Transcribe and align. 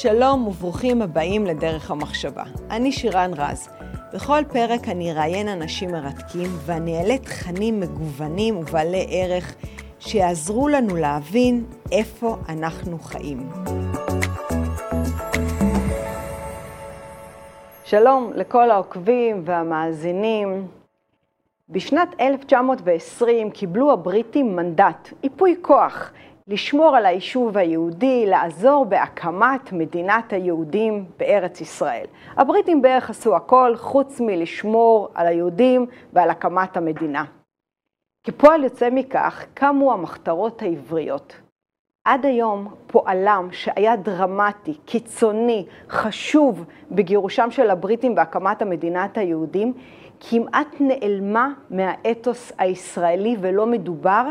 שלום 0.00 0.46
וברוכים 0.46 1.02
הבאים 1.02 1.46
לדרך 1.46 1.90
המחשבה. 1.90 2.42
אני 2.70 2.92
שירן 2.92 3.30
רז. 3.36 3.68
בכל 4.14 4.42
פרק 4.52 4.88
אני 4.88 5.12
אראיין 5.12 5.48
אנשים 5.48 5.92
מרתקים 5.92 6.50
ואני 6.66 6.98
אעלה 6.98 7.18
תכנים 7.18 7.80
מגוונים 7.80 8.56
ובעלי 8.56 9.06
ערך 9.10 9.54
שיעזרו 9.98 10.68
לנו 10.68 10.96
להבין 10.96 11.64
איפה 11.92 12.36
אנחנו 12.48 12.98
חיים. 12.98 13.48
שלום 17.84 18.32
לכל 18.34 18.70
העוקבים 18.70 19.42
והמאזינים. 19.44 20.66
בשנת 21.68 22.08
1920 22.20 23.50
קיבלו 23.50 23.92
הבריטים 23.92 24.56
מנדט, 24.56 25.08
איפוי 25.22 25.56
כוח, 25.62 26.12
לשמור 26.48 26.96
על 26.96 27.06
היישוב 27.06 27.56
היהודי, 27.56 28.26
לעזור 28.26 28.84
בהקמת 28.84 29.72
מדינת 29.72 30.32
היהודים 30.32 31.04
בארץ 31.18 31.60
ישראל. 31.60 32.06
הבריטים 32.36 32.82
בערך 32.82 33.10
עשו 33.10 33.36
הכל 33.36 33.72
חוץ 33.76 34.20
מלשמור 34.20 35.08
על 35.14 35.26
היהודים 35.26 35.86
ועל 36.12 36.30
הקמת 36.30 36.76
המדינה. 36.76 37.24
כפועל 38.24 38.64
יוצא 38.64 38.88
מכך 38.92 39.44
קמו 39.54 39.92
המחתרות 39.92 40.62
העבריות. 40.62 41.36
עד 42.04 42.26
היום 42.26 42.74
פועלם 42.86 43.48
שהיה 43.52 43.96
דרמטי, 43.96 44.74
קיצוני, 44.84 45.66
חשוב 45.88 46.64
בגירושם 46.90 47.50
של 47.50 47.70
הבריטים 47.70 48.16
והקמת 48.16 48.62
המדינת 48.62 49.18
היהודים, 49.18 49.72
כמעט 50.20 50.76
נעלמה 50.80 51.52
מהאתוס 51.70 52.52
הישראלי 52.58 53.36
ולא 53.40 53.66
מדובר 53.66 54.26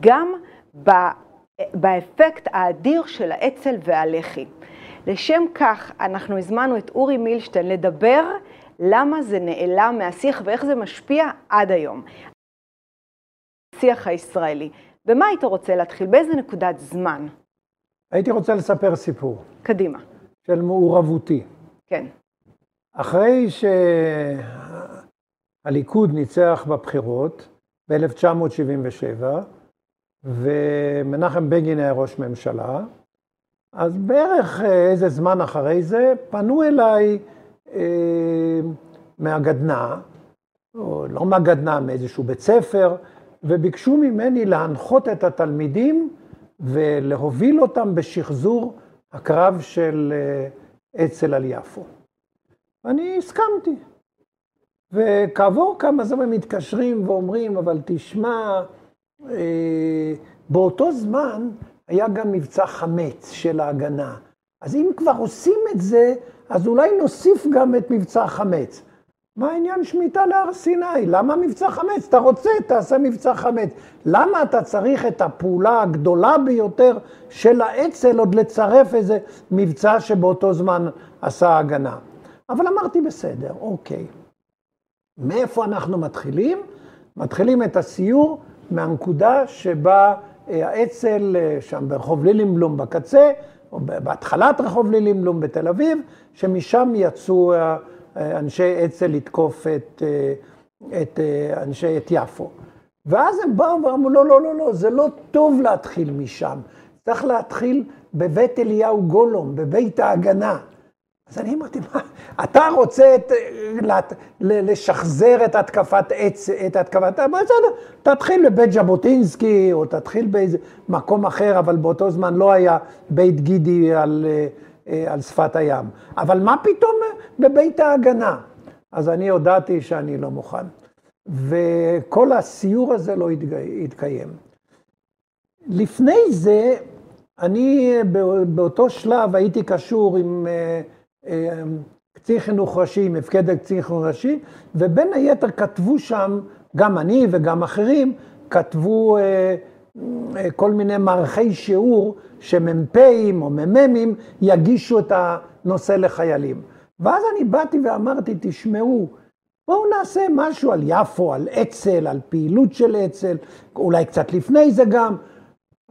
גם 0.00 0.32
באפקט 1.74 2.48
האדיר 2.52 3.06
של 3.06 3.32
האצ"ל 3.32 3.74
והלח"י. 3.84 4.46
לשם 5.06 5.42
כך 5.54 5.92
אנחנו 6.00 6.38
הזמנו 6.38 6.78
את 6.78 6.90
אורי 6.90 7.16
מילשטיין 7.16 7.68
לדבר 7.68 8.24
למה 8.78 9.22
זה 9.22 9.38
נעלם 9.38 9.94
מהשיח 9.98 10.42
ואיך 10.44 10.64
זה 10.64 10.74
משפיע 10.74 11.24
עד 11.48 11.70
היום. 11.70 12.04
השיח 13.74 14.06
הישראלי. 14.06 14.70
במה 15.04 15.26
היית 15.26 15.44
רוצה 15.44 15.76
להתחיל? 15.76 16.06
באיזה 16.06 16.34
נקודת 16.34 16.78
זמן? 16.78 17.26
הייתי 18.12 18.30
רוצה 18.30 18.54
לספר 18.54 18.96
סיפור. 18.96 19.42
קדימה. 19.62 19.98
של 20.46 20.62
מעורבותי. 20.62 21.44
כן. 21.86 22.06
אחרי 22.92 23.46
שהליכוד 25.64 26.10
ניצח 26.14 26.66
בבחירות 26.68 27.48
ב-1977, 27.88 29.24
ומנחם 30.24 31.50
בגין 31.50 31.78
היה 31.78 31.92
ראש 31.92 32.18
ממשלה, 32.18 32.84
אז 33.72 33.96
בערך 33.96 34.60
אה, 34.60 34.90
איזה 34.90 35.08
זמן 35.08 35.40
אחרי 35.40 35.82
זה 35.82 36.14
פנו 36.30 36.62
אליי 36.62 37.18
אה, 37.72 38.60
מהגדנ"ע, 39.18 39.96
או 40.74 41.06
לא 41.10 41.24
מהגדנ"ע, 41.24 41.80
מאיזשהו 41.80 42.24
בית 42.24 42.40
ספר, 42.40 42.96
וביקשו 43.42 43.96
ממני 43.96 44.44
להנחות 44.44 45.08
את 45.08 45.24
התלמידים 45.24 46.16
ולהוביל 46.60 47.60
אותם 47.60 47.94
בשחזור 47.94 48.78
הקרב 49.12 49.60
של 49.60 50.12
אה, 50.16 51.04
אצ"ל 51.04 51.34
על 51.34 51.44
יפו. 51.44 51.84
אני 52.84 53.18
הסכמתי. 53.18 53.76
וכעבור 54.92 55.76
כמה 55.78 56.04
זמן 56.04 56.30
מתקשרים 56.30 57.08
ואומרים, 57.08 57.56
אבל 57.56 57.80
תשמע, 57.84 58.62
באותו 60.48 60.92
זמן 60.92 61.48
היה 61.88 62.08
גם 62.08 62.32
מבצע 62.32 62.66
חמץ 62.66 63.30
של 63.30 63.60
ההגנה. 63.60 64.16
אז 64.60 64.74
אם 64.74 64.90
כבר 64.96 65.12
עושים 65.18 65.60
את 65.74 65.80
זה, 65.80 66.14
אז 66.48 66.66
אולי 66.66 66.90
נוסיף 66.98 67.46
גם 67.52 67.74
את 67.74 67.90
מבצע 67.90 68.26
חמץ. 68.26 68.82
מה 69.36 69.50
העניין 69.50 69.84
שמיטה 69.84 70.26
להר 70.26 70.52
סיני? 70.52 71.06
למה 71.06 71.36
מבצע 71.36 71.70
חמץ? 71.70 72.06
אתה 72.08 72.18
רוצה, 72.18 72.50
תעשה 72.66 72.98
מבצע 72.98 73.34
חמץ. 73.34 73.70
למה 74.06 74.42
אתה 74.42 74.62
צריך 74.62 75.06
את 75.06 75.22
הפעולה 75.22 75.82
הגדולה 75.82 76.38
ביותר 76.38 76.98
של 77.30 77.60
האצ"ל 77.60 78.18
עוד 78.18 78.34
לצרף 78.34 78.94
איזה 78.94 79.18
מבצע 79.50 80.00
שבאותו 80.00 80.52
זמן 80.52 80.88
עשה 81.22 81.58
הגנה? 81.58 81.98
אבל 82.50 82.66
אמרתי, 82.66 83.00
בסדר, 83.00 83.52
אוקיי. 83.60 84.06
מאיפה 85.18 85.64
אנחנו 85.64 85.98
מתחילים? 85.98 86.58
מתחילים 87.16 87.62
את 87.62 87.76
הסיור 87.76 88.40
מהנקודה 88.70 89.46
שבה 89.46 90.14
אה, 90.50 90.68
האצ"ל, 90.68 91.36
אה, 91.36 91.56
שם 91.60 91.84
ברחוב 91.88 92.24
לילינבלום 92.24 92.76
בקצה, 92.76 93.30
או 93.72 93.80
בהתחלת 93.80 94.60
רחוב 94.60 94.90
לילינבלום 94.90 95.40
בתל 95.40 95.68
אביב, 95.68 95.98
שמשם 96.34 96.92
יצאו 96.94 97.54
אה, 97.54 97.76
אנשי 98.16 98.84
אצ"ל 98.84 99.06
לתקוף 99.06 99.66
את, 99.66 100.02
את, 101.02 101.20
אנשי, 101.62 101.96
את 101.96 102.08
יפו. 102.10 102.50
ואז 103.06 103.36
הם 103.44 103.56
באו 103.56 103.82
ואמרו, 103.84 104.10
לא, 104.10 104.26
לא, 104.26 104.42
לא, 104.42 104.54
לא, 104.54 104.72
זה 104.72 104.90
לא 104.90 105.06
טוב 105.30 105.60
להתחיל 105.62 106.10
משם. 106.10 106.58
צריך 107.04 107.24
להתחיל 107.24 107.84
בבית 108.14 108.58
אליהו 108.58 109.02
גולום, 109.02 109.56
בבית 109.56 110.00
ההגנה. 110.00 110.58
אז 111.30 111.38
אני 111.38 111.54
אמרתי, 111.54 111.78
מה, 111.94 112.00
אתה 112.44 112.68
רוצה 112.76 113.14
את, 113.14 113.32
לשחזר 114.40 115.44
את 115.44 115.54
התקפת 115.54 116.04
עץ, 116.14 116.48
את 116.48 116.76
התקפת, 116.76 117.12
בסדר, 117.18 117.80
תתחיל 118.02 118.48
בבית 118.48 118.72
ז'בוטינסקי, 118.72 119.72
או 119.72 119.84
תתחיל 119.84 120.26
באיזה 120.26 120.58
מקום 120.88 121.26
אחר, 121.26 121.58
אבל 121.58 121.76
באותו 121.76 122.10
זמן 122.10 122.34
לא 122.34 122.52
היה 122.52 122.78
בית 123.10 123.40
גידי 123.40 123.94
על, 123.94 124.26
אה, 124.88 125.12
על 125.12 125.20
שפת 125.20 125.56
הים. 125.56 125.84
אבל 126.16 126.40
מה 126.40 126.56
פתאום 126.62 126.96
בבית 127.38 127.80
ההגנה? 127.80 128.38
אז 128.92 129.08
אני 129.08 129.28
הודעתי 129.28 129.80
שאני 129.80 130.18
לא 130.18 130.30
מוכן. 130.30 130.66
וכל 131.26 132.32
הסיור 132.32 132.94
הזה 132.94 133.16
לא 133.16 133.28
התקיים. 133.84 134.28
לפני 135.66 136.20
זה, 136.30 136.76
אני 137.38 137.98
באותו 138.46 138.90
שלב 138.90 139.36
הייתי 139.36 139.62
קשור 139.62 140.16
עם... 140.16 140.46
אה, 141.26 141.62
קצין 142.12 142.38
חינוך 142.38 142.78
ראשי, 142.78 143.08
מפקד 143.08 143.50
הקצין 143.50 143.82
חינוך 143.82 144.04
ראשי, 144.04 144.38
ובין 144.74 145.12
היתר 145.12 145.50
כתבו 145.50 145.98
שם, 145.98 146.40
גם 146.76 146.98
אני 146.98 147.26
וגם 147.30 147.62
אחרים, 147.62 148.14
כתבו 148.50 149.16
אה, 149.16 149.56
אה, 150.36 150.50
כל 150.50 150.70
מיני 150.70 150.96
מערכי 150.98 151.54
שיעור 151.54 152.16
שמ"פים 152.40 153.42
או 153.42 153.50
מ"מים 153.50 154.14
יגישו 154.42 154.98
את 154.98 155.12
הנושא 155.14 155.92
לחיילים. 155.92 156.62
ואז 157.00 157.22
אני 157.34 157.44
באתי 157.44 157.78
ואמרתי, 157.84 158.34
תשמעו, 158.40 159.08
בואו 159.68 159.90
נעשה 159.98 160.26
משהו 160.34 160.72
על 160.72 160.80
יפו, 160.86 161.34
על 161.34 161.48
אצ"ל, 161.48 162.06
על 162.06 162.20
פעילות 162.28 162.72
של 162.72 162.96
אצ"ל, 162.96 163.36
אולי 163.76 164.04
קצת 164.04 164.32
לפני 164.32 164.70
זה 164.70 164.84
גם. 164.84 165.16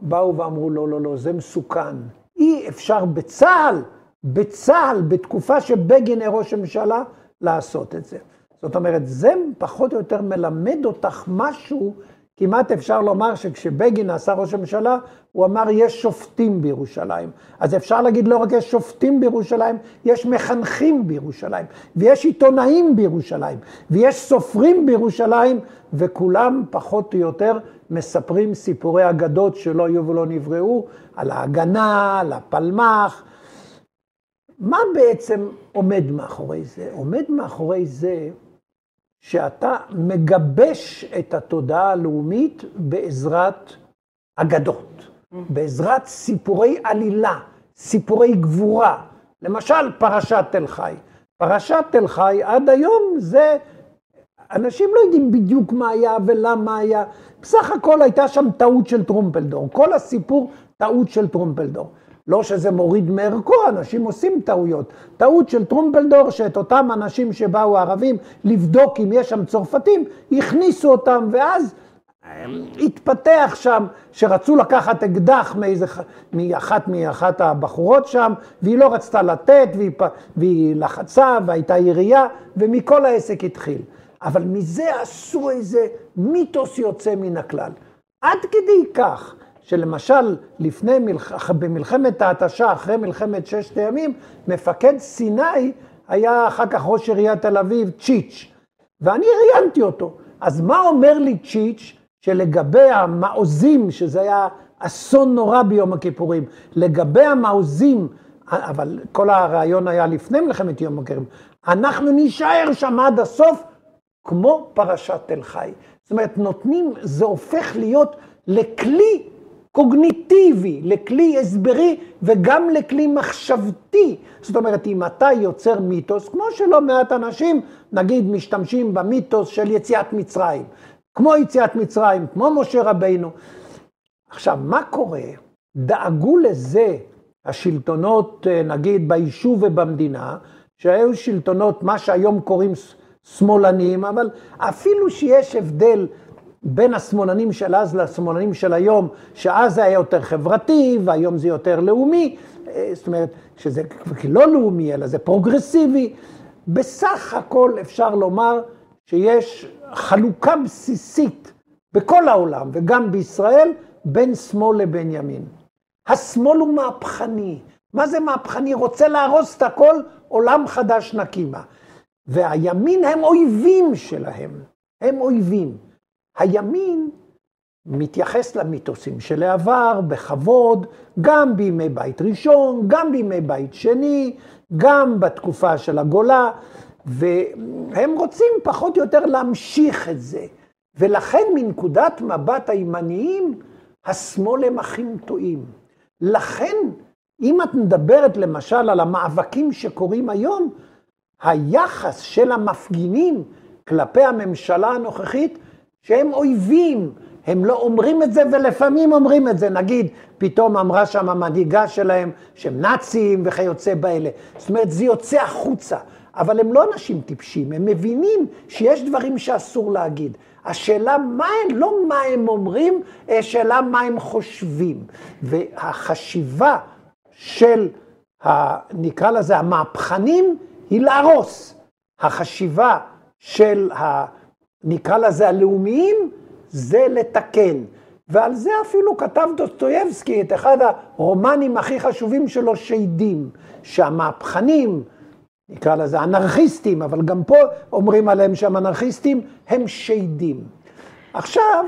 באו 0.02 0.36
ואמרו, 0.36 0.70
לא, 0.70 0.88
לא, 0.88 1.00
לא, 1.00 1.16
זה 1.16 1.32
מסוכן. 1.32 1.96
אי 2.36 2.68
אפשר 2.68 3.04
בצה"ל 3.04 3.82
בצה"ל, 4.24 5.02
בתקופה 5.08 5.60
שבגין 5.60 6.20
היה 6.20 6.30
ראש 6.30 6.54
הממשלה, 6.54 7.02
לעשות 7.40 7.94
את 7.94 8.04
זה. 8.04 8.18
זאת 8.62 8.76
אומרת, 8.76 9.06
זה 9.06 9.34
פחות 9.58 9.92
או 9.92 9.98
יותר 9.98 10.22
מלמד 10.22 10.78
אותך 10.84 11.24
משהו, 11.26 11.94
כמעט 12.36 12.72
אפשר 12.72 13.00
לומר 13.00 13.34
שכשבגין 13.34 14.06
נעשה 14.06 14.32
ראש 14.32 14.54
הממשלה, 14.54 14.98
הוא 15.32 15.44
אמר, 15.44 15.64
יש 15.70 16.02
שופטים 16.02 16.62
בירושלים. 16.62 17.30
אז 17.60 17.74
אפשר 17.74 18.02
להגיד, 18.02 18.28
לא 18.28 18.36
רק 18.36 18.52
יש 18.52 18.70
שופטים 18.70 19.20
בירושלים, 19.20 19.78
יש 20.04 20.26
מחנכים 20.26 21.08
בירושלים, 21.08 21.66
ויש 21.96 22.24
עיתונאים 22.24 22.96
בירושלים, 22.96 23.58
ויש 23.90 24.14
סופרים 24.14 24.86
בירושלים, 24.86 25.60
וכולם 25.92 26.64
פחות 26.70 27.14
או 27.14 27.18
יותר 27.18 27.58
מספרים 27.90 28.54
סיפורי 28.54 29.10
אגדות 29.10 29.56
שלא 29.56 29.86
היו 29.86 30.06
ולא 30.06 30.26
נבראו, 30.26 30.86
על 31.16 31.30
ההגנה, 31.30 32.20
על 32.20 32.32
הפלמ"ח, 32.32 33.22
מה 34.58 34.78
בעצם 34.94 35.48
עומד 35.72 36.10
מאחורי 36.10 36.64
זה? 36.64 36.90
עומד 36.92 37.24
מאחורי 37.28 37.86
זה 37.86 38.30
שאתה 39.20 39.76
מגבש 39.90 41.04
את 41.18 41.34
התודעה 41.34 41.90
הלאומית 41.90 42.64
בעזרת 42.74 43.72
אגדות, 44.36 45.08
mm. 45.34 45.36
בעזרת 45.50 46.06
סיפורי 46.06 46.78
עלילה, 46.84 47.38
סיפורי 47.76 48.32
גבורה. 48.32 49.02
למשל, 49.42 49.92
פרשת 49.98 50.44
תל 50.50 50.66
חי. 50.66 50.94
פרשת 51.36 51.84
תל 51.90 52.06
חי 52.06 52.40
עד 52.42 52.68
היום 52.68 53.14
זה, 53.18 53.56
אנשים 54.52 54.90
לא 54.94 55.00
יודעים 55.00 55.32
בדיוק 55.32 55.72
מה 55.72 55.88
היה 55.88 56.16
ולמה 56.26 56.76
היה. 56.76 57.04
בסך 57.42 57.70
הכל 57.70 58.02
הייתה 58.02 58.28
שם 58.28 58.46
טעות 58.56 58.86
של 58.86 59.04
טרומפלדור. 59.04 59.68
כל 59.72 59.92
הסיפור 59.92 60.50
טעות 60.76 61.08
של 61.08 61.28
טרומפלדור. 61.28 61.90
לא 62.28 62.42
שזה 62.42 62.70
מוריד 62.70 63.10
מערכו, 63.10 63.54
אנשים 63.68 64.04
עושים 64.04 64.40
טעויות. 64.44 64.92
טעות 65.16 65.48
של 65.48 65.64
טרומפלדור, 65.64 66.30
שאת 66.30 66.56
אותם 66.56 66.88
אנשים 66.92 67.32
שבאו 67.32 67.78
ערבים 67.78 68.16
לבדוק 68.44 69.00
אם 69.00 69.12
יש 69.12 69.28
שם 69.28 69.44
צרפתים, 69.44 70.04
הכניסו 70.32 70.90
אותם, 70.90 71.28
ואז 71.30 71.74
התפתח 72.80 73.52
שם, 73.54 73.86
שרצו 74.12 74.56
לקחת 74.56 75.02
אקדח 75.02 75.56
מאיזה, 75.58 75.86
מאחת 76.32 76.88
מאחת 76.88 77.40
הבחורות 77.40 78.06
שם, 78.06 78.32
והיא 78.62 78.78
לא 78.78 78.94
רצתה 78.94 79.22
לתת, 79.22 79.68
והיא, 79.76 79.90
והיא 80.36 80.76
לחצה, 80.76 81.38
והייתה 81.46 81.78
ירייה, 81.78 82.26
ומכל 82.56 83.04
העסק 83.04 83.44
התחיל. 83.44 83.82
אבל 84.22 84.42
מזה 84.42 85.00
עשו 85.00 85.50
איזה 85.50 85.86
מיתוס 86.16 86.78
יוצא 86.78 87.14
מן 87.14 87.36
הכלל. 87.36 87.70
עד 88.22 88.38
כדי 88.50 88.92
כך, 88.94 89.34
שלמשל, 89.68 90.36
לפני, 90.58 90.98
מלח... 90.98 91.50
במלחמת 91.50 92.22
ההתשה, 92.22 92.72
אחרי 92.72 92.96
מלחמת 92.96 93.46
ששת 93.46 93.78
הימים, 93.78 94.14
מפקד 94.48 94.98
סיני 94.98 95.72
היה 96.08 96.48
אחר 96.48 96.66
כך 96.66 96.82
ראש 96.86 97.08
עיריית 97.08 97.42
תל 97.42 97.58
אביב, 97.58 97.90
צ'יץ', 98.00 98.52
ואני 99.00 99.26
ראיינתי 99.26 99.82
אותו. 99.82 100.16
אז 100.40 100.60
מה 100.60 100.80
אומר 100.80 101.18
לי 101.18 101.38
צ'יץ'? 101.38 101.92
שלגבי 102.20 102.90
המעוזים, 102.90 103.90
שזה 103.90 104.20
היה 104.20 104.48
אסון 104.78 105.34
נורא 105.34 105.62
ביום 105.62 105.92
הכיפורים, 105.92 106.44
לגבי 106.72 107.24
המעוזים, 107.24 108.08
אבל 108.50 108.98
כל 109.12 109.30
הרעיון 109.30 109.88
היה 109.88 110.06
לפני 110.06 110.40
מלחמת 110.40 110.80
יום 110.80 110.98
הכיפורים, 110.98 111.28
אנחנו 111.68 112.12
נישאר 112.12 112.72
שם 112.72 113.00
עד 113.00 113.20
הסוף, 113.20 113.62
כמו 114.24 114.70
פרשת 114.74 115.20
תל 115.26 115.42
חי. 115.42 115.72
זאת 116.02 116.10
אומרת, 116.10 116.38
נותנים, 116.38 116.94
זה 117.00 117.24
הופך 117.24 117.76
להיות 117.76 118.16
לכלי 118.46 119.28
קוגניטיבי, 119.78 120.80
לכלי 120.84 121.38
הסברי 121.38 121.96
וגם 122.22 122.70
לכלי 122.70 123.06
מחשבתי. 123.06 124.16
זאת 124.42 124.56
אומרת, 124.56 124.86
אם 124.86 125.04
אתה 125.04 125.28
יוצר 125.40 125.80
מיתוס, 125.80 126.28
כמו 126.28 126.44
שלא 126.52 126.80
מעט 126.80 127.12
אנשים, 127.12 127.60
נגיד, 127.92 128.30
משתמשים 128.30 128.94
במיתוס 128.94 129.48
של 129.48 129.70
יציאת 129.70 130.12
מצרים. 130.12 130.64
כמו 131.14 131.36
יציאת 131.36 131.74
מצרים, 131.74 132.26
כמו 132.34 132.60
משה 132.60 132.82
רבינו. 132.82 133.30
עכשיו, 134.30 134.58
מה 134.62 134.82
קורה? 134.82 135.22
דאגו 135.76 136.38
לזה 136.38 136.96
השלטונות, 137.44 138.46
אה, 138.50 138.62
נגיד, 138.62 139.08
ביישוב 139.08 139.62
ובמדינה, 139.62 140.38
שהיו 140.78 141.16
שלטונות, 141.16 141.82
מה 141.82 141.98
שהיום 141.98 142.40
קוראים 142.40 142.72
שמאלנים, 143.22 144.04
אבל 144.04 144.30
אפילו 144.58 145.10
שיש 145.10 145.56
הבדל 145.56 146.06
בין 146.62 146.94
השמאלנים 146.94 147.52
של 147.52 147.74
אז 147.74 147.96
לשמאלנים 147.96 148.54
של 148.54 148.72
היום, 148.72 149.08
שאז 149.34 149.74
זה 149.74 149.84
היה 149.84 149.92
יותר 149.92 150.20
חברתי 150.22 150.98
והיום 151.04 151.38
זה 151.38 151.48
יותר 151.48 151.80
לאומי, 151.80 152.36
אה, 152.68 152.90
זאת 152.94 153.06
אומרת, 153.06 153.30
שזה 153.56 153.82
לא 154.24 154.52
לאומי, 154.52 154.94
אלא 154.94 155.06
זה 155.06 155.18
פרוגרסיבי. 155.18 156.14
בסך 156.68 157.34
הכל 157.34 157.76
אפשר 157.80 158.14
לומר 158.14 158.62
שיש 159.06 159.66
חלוקה 159.92 160.54
בסיסית 160.64 161.52
בכל 161.92 162.28
העולם 162.28 162.70
וגם 162.72 163.12
בישראל 163.12 163.72
בין 164.04 164.34
שמאל 164.34 164.78
לבין 164.78 165.10
ימין. 165.10 165.44
השמאל 166.06 166.58
הוא 166.58 166.74
מהפכני. 166.74 167.58
מה 167.94 168.06
זה 168.06 168.20
מהפכני? 168.20 168.74
רוצה 168.74 169.08
להרוס 169.08 169.56
את 169.56 169.62
הכל, 169.62 169.94
עולם 170.28 170.66
חדש 170.66 171.14
נקימה. 171.14 171.62
והימין 172.26 173.04
הם 173.04 173.24
אויבים 173.24 173.94
שלהם, 173.94 174.62
הם 175.00 175.20
אויבים. 175.20 175.87
הימין 176.38 177.10
מתייחס 177.86 178.56
למיתוסים 178.56 179.20
של 179.20 179.42
העבר 179.42 180.00
בכבוד, 180.08 180.86
גם 181.20 181.56
בימי 181.56 181.88
בית 181.88 182.22
ראשון, 182.22 182.84
גם 182.86 183.12
בימי 183.12 183.40
בית 183.40 183.74
שני, 183.74 184.36
גם 184.76 185.20
בתקופה 185.20 185.78
של 185.78 185.98
הגולה. 185.98 186.50
והם 187.06 188.18
רוצים 188.18 188.52
פחות 188.62 188.96
או 188.98 189.02
יותר 189.02 189.26
להמשיך 189.26 190.08
את 190.08 190.20
זה. 190.20 190.46
ולכן 190.98 191.44
מנקודת 191.54 192.20
מבט 192.20 192.70
הימניים, 192.70 193.58
השמאל 194.04 194.64
הם 194.64 194.78
אחים 194.78 195.16
טועים. 195.24 195.64
לכן, 196.20 196.76
אם 197.42 197.62
את 197.62 197.74
מדברת 197.74 198.36
למשל 198.36 198.90
על 198.90 199.00
המאבקים 199.00 199.72
שקורים 199.72 200.30
היום, 200.30 200.70
היחס 201.42 202.20
של 202.20 202.52
המפגינים 202.52 203.44
כלפי 203.88 204.22
הממשלה 204.22 204.88
הנוכחית, 204.88 205.58
שהם 206.08 206.32
אויבים, 206.32 207.12
הם 207.46 207.64
לא 207.64 207.74
אומרים 207.74 208.22
את 208.22 208.32
זה 208.32 208.42
ולפעמים 208.52 209.12
אומרים 209.12 209.48
את 209.48 209.58
זה. 209.58 209.70
נגיד, 209.70 210.06
פתאום 210.38 210.76
אמרה 210.76 211.06
שם 211.06 211.28
המנהיגה 211.28 211.88
שלהם 211.88 212.30
שהם 212.54 212.80
נאצים 212.80 213.42
וכיוצא 213.46 213.94
באלה. 213.94 214.30
זאת 214.58 214.68
אומרת, 214.68 214.90
זה 214.90 215.04
יוצא 215.04 215.40
החוצה. 215.40 215.98
אבל 216.34 216.60
הם 216.60 216.72
לא 216.72 216.92
אנשים 216.92 217.20
טיפשים, 217.20 217.72
הם 217.72 217.84
מבינים 217.84 218.46
שיש 218.68 219.02
דברים 219.02 219.38
שאסור 219.38 219.92
להגיד. 219.92 220.36
השאלה 220.64 221.18
מה 221.18 221.46
הם, 221.64 221.76
לא 221.76 221.94
מה 222.08 222.20
הם 222.20 222.48
אומרים, 222.48 223.02
השאלה 223.28 223.80
מה 223.80 224.00
הם 224.00 224.20
חושבים. 224.20 225.04
והחשיבה 225.42 226.78
של, 227.32 227.88
ה, 228.44 228.76
נקרא 228.94 229.30
לזה, 229.30 229.56
המהפכנים, 229.56 230.58
היא 230.90 231.00
להרוס. 231.00 231.74
החשיבה 232.20 232.98
של, 233.38 233.90
ה, 233.92 234.37
נקרא 234.84 235.18
לזה, 235.18 235.48
הלאומיים, 235.48 236.30
זה 236.68 237.06
לתקן. 237.10 237.84
ועל 238.28 238.54
זה 238.54 238.70
אפילו 238.82 239.16
כתב 239.16 239.48
דוסטויבסקי 239.56 240.40
את 240.40 240.52
אחד 240.52 240.78
הרומנים 240.80 241.76
הכי 241.76 242.00
חשובים 242.00 242.48
שלו, 242.48 242.76
שדים, 242.76 243.50
שהמהפכנים, 243.82 245.02
נקרא 245.68 245.94
לזה 245.94 246.22
אנרכיסטים, 246.22 247.02
אבל 247.02 247.22
גם 247.22 247.44
פה 247.44 247.56
אומרים 247.92 248.28
עליהם 248.28 248.54
שהם 248.54 248.76
אנרכיסטים, 248.76 249.40
הם 249.68 249.88
שדים. 249.88 250.64
עכשיו, 251.34 251.84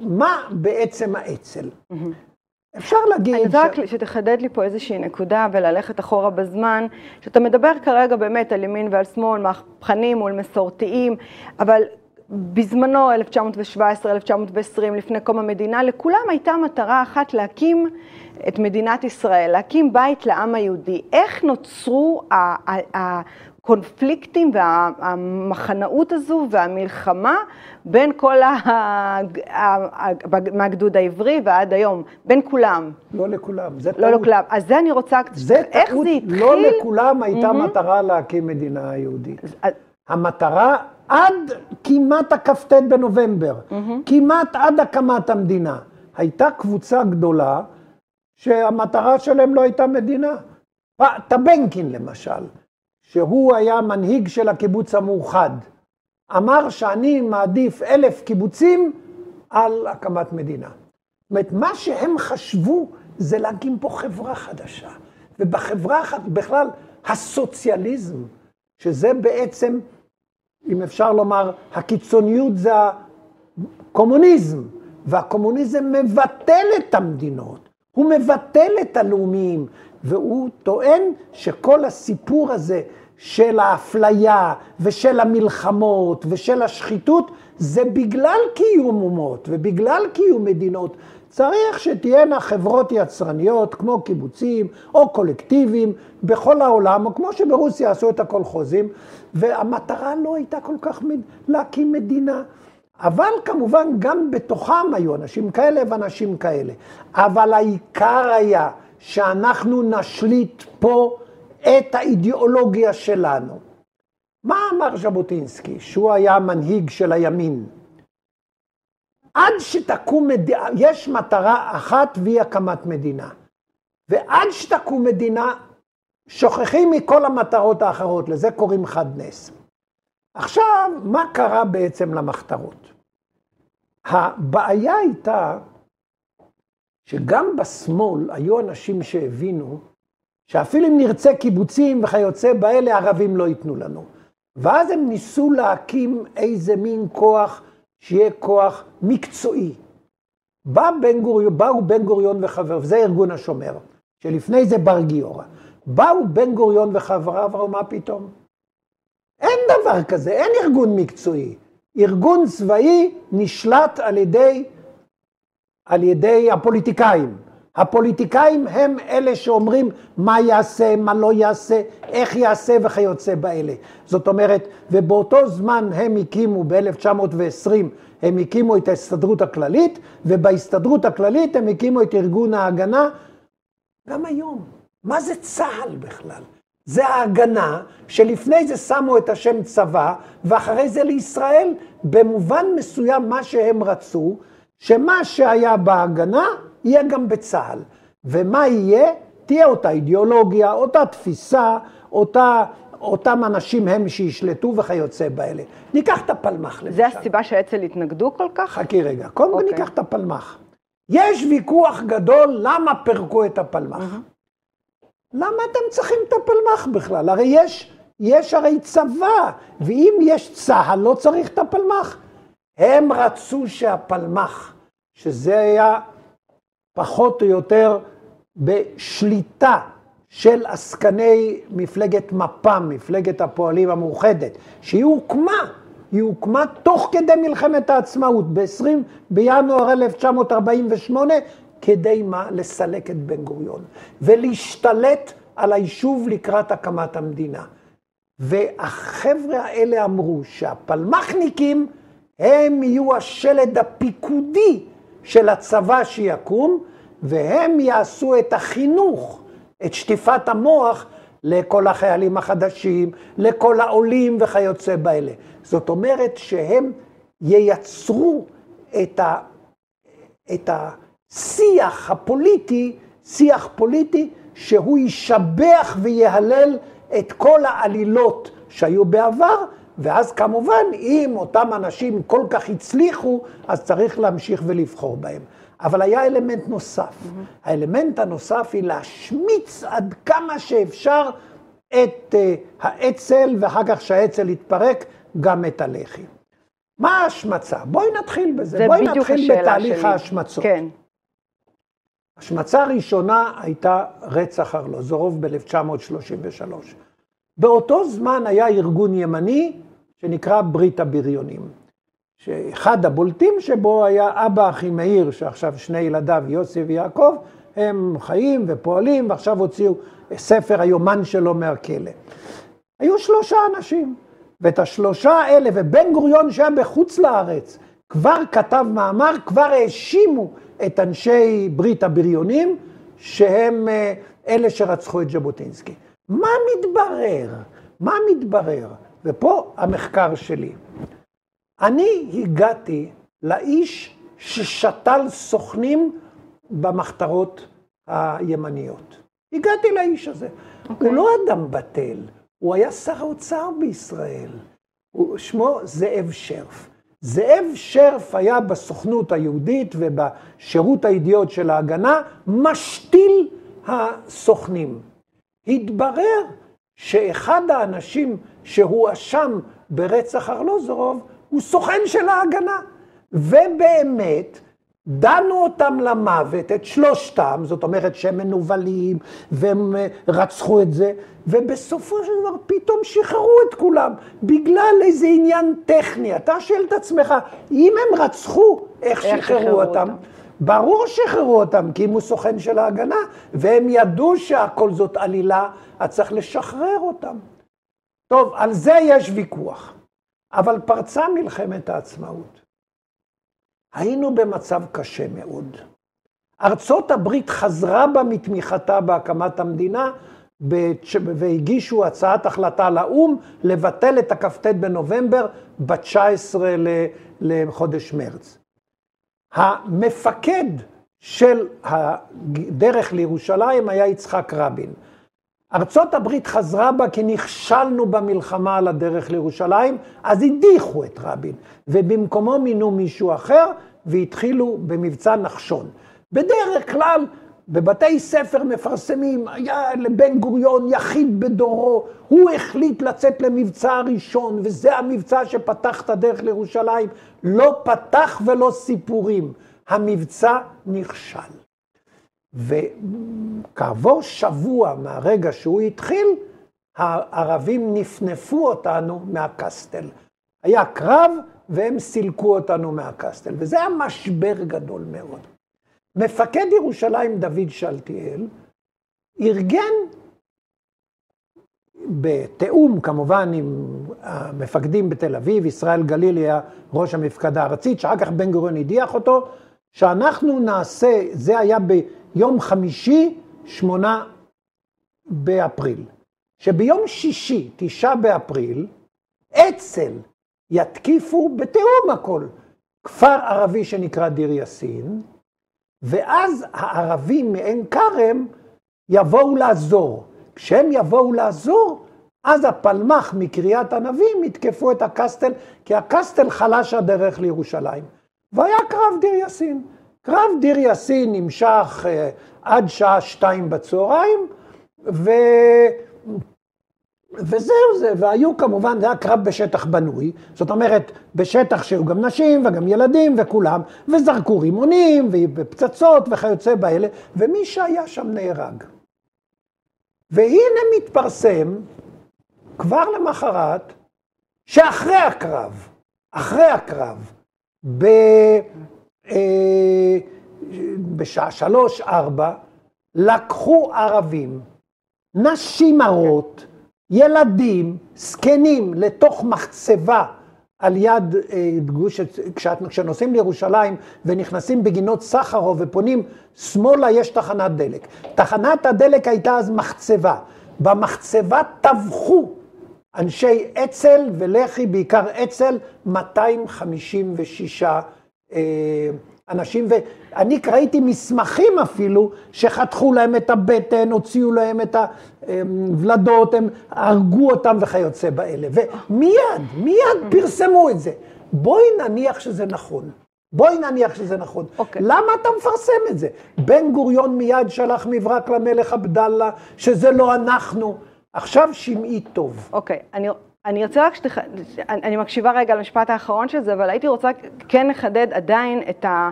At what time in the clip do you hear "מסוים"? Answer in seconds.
192.76-193.28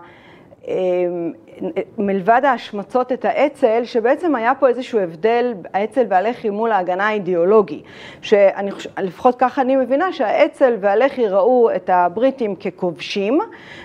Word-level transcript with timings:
אמ, 0.68 1.32
מלבד 1.98 2.40
ההשמצות 2.44 3.12
את 3.12 3.24
האצ"ל, 3.24 3.84
שבעצם 3.84 4.34
היה 4.34 4.54
פה 4.54 4.68
איזשהו 4.68 4.98
הבדל, 4.98 5.54
האצ"ל 5.74 6.04
והלח"י 6.08 6.50
מול 6.50 6.72
ההגנה 6.72 7.08
האידיאולוגי, 7.08 7.82
שאני 8.20 8.70
חושבת, 8.70 8.98
לפחות 8.98 9.36
ככה 9.38 9.62
אני 9.62 9.76
מבינה, 9.76 10.12
שהאצ"ל 10.12 10.76
והלח"י 10.80 11.28
ראו 11.28 11.70
את 11.76 11.90
הבריטים 11.92 12.56
ככובשים, 12.56 13.40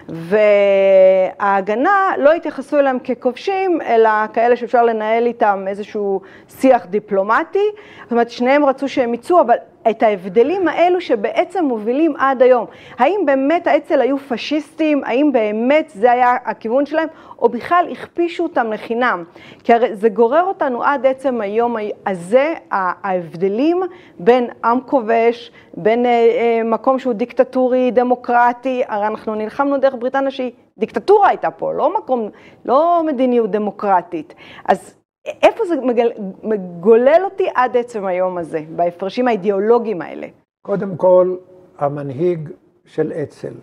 וההגנה 0.09 2.11
לא 2.17 2.33
התייחסו 2.33 2.79
אליהם 2.79 2.99
ככובשים, 2.99 3.81
אלא 3.81 4.09
כאלה 4.33 4.55
שאפשר 4.55 4.83
לנהל 4.83 5.25
איתם 5.25 5.65
איזשהו 5.67 6.21
שיח 6.49 6.85
דיפלומטי, 6.85 7.65
זאת 8.03 8.11
אומרת, 8.11 8.29
שניהם 8.29 8.65
רצו 8.65 8.87
שהם 8.87 9.13
יצאו, 9.13 9.41
אבל 9.41 9.55
את 9.89 10.03
ההבדלים 10.03 10.67
האלו 10.67 11.01
שבעצם 11.01 11.65
מובילים 11.65 12.13
עד 12.17 12.41
היום. 12.41 12.65
האם 12.97 13.21
באמת 13.25 13.67
האצ"ל 13.67 14.01
היו 14.01 14.17
פשיסטים? 14.17 15.03
האם 15.03 15.31
באמת 15.31 15.89
זה 15.89 16.11
היה 16.11 16.35
הכיוון 16.45 16.85
שלהם? 16.85 17.07
או 17.39 17.49
בכלל 17.49 17.85
הכפישו 17.91 18.43
אותם 18.43 18.71
לחינם? 18.71 19.23
כי 19.63 19.73
הרי 19.73 19.95
זה 19.95 20.09
גורר 20.09 20.43
אותנו 20.43 20.83
עד 20.83 21.05
עצם 21.05 21.41
היום 21.41 21.75
הזה, 22.05 22.53
ההבדלים 22.71 23.81
בין 24.19 24.49
עם 24.63 24.79
כובש, 24.85 25.51
בין 25.73 26.05
אה, 26.05 26.11
אה, 26.11 26.61
מקום 26.63 26.99
שהוא 26.99 27.13
דיקטטורי, 27.13 27.91
דמוקרטי, 27.91 28.83
הרי 28.87 29.07
אנחנו 29.07 29.35
נלחמנו 29.35 29.77
דרך 29.77 29.95
בריטניה 29.99 30.31
שהיא 30.31 30.51
דיקטטורה 30.77 31.29
הייתה 31.29 31.51
פה, 31.51 31.73
לא 31.73 31.97
מקום, 31.97 32.29
לא 32.65 33.01
מדיניות 33.05 33.51
דמוקרטית. 33.51 34.33
אז 34.65 34.95
איפה 35.41 35.65
זה 35.65 35.75
מגל, 35.75 36.11
מגולל 36.43 37.21
אותי 37.23 37.47
עד 37.55 37.77
עצם 37.77 38.05
היום 38.05 38.37
הזה, 38.37 38.59
בהפרשים 38.75 39.27
האידיאולוגיים 39.27 40.01
האלה? 40.01 40.27
קודם 40.65 40.97
כל, 40.97 41.37
המנהיג 41.77 42.49
של 42.85 43.11
אצ"ל, 43.11 43.53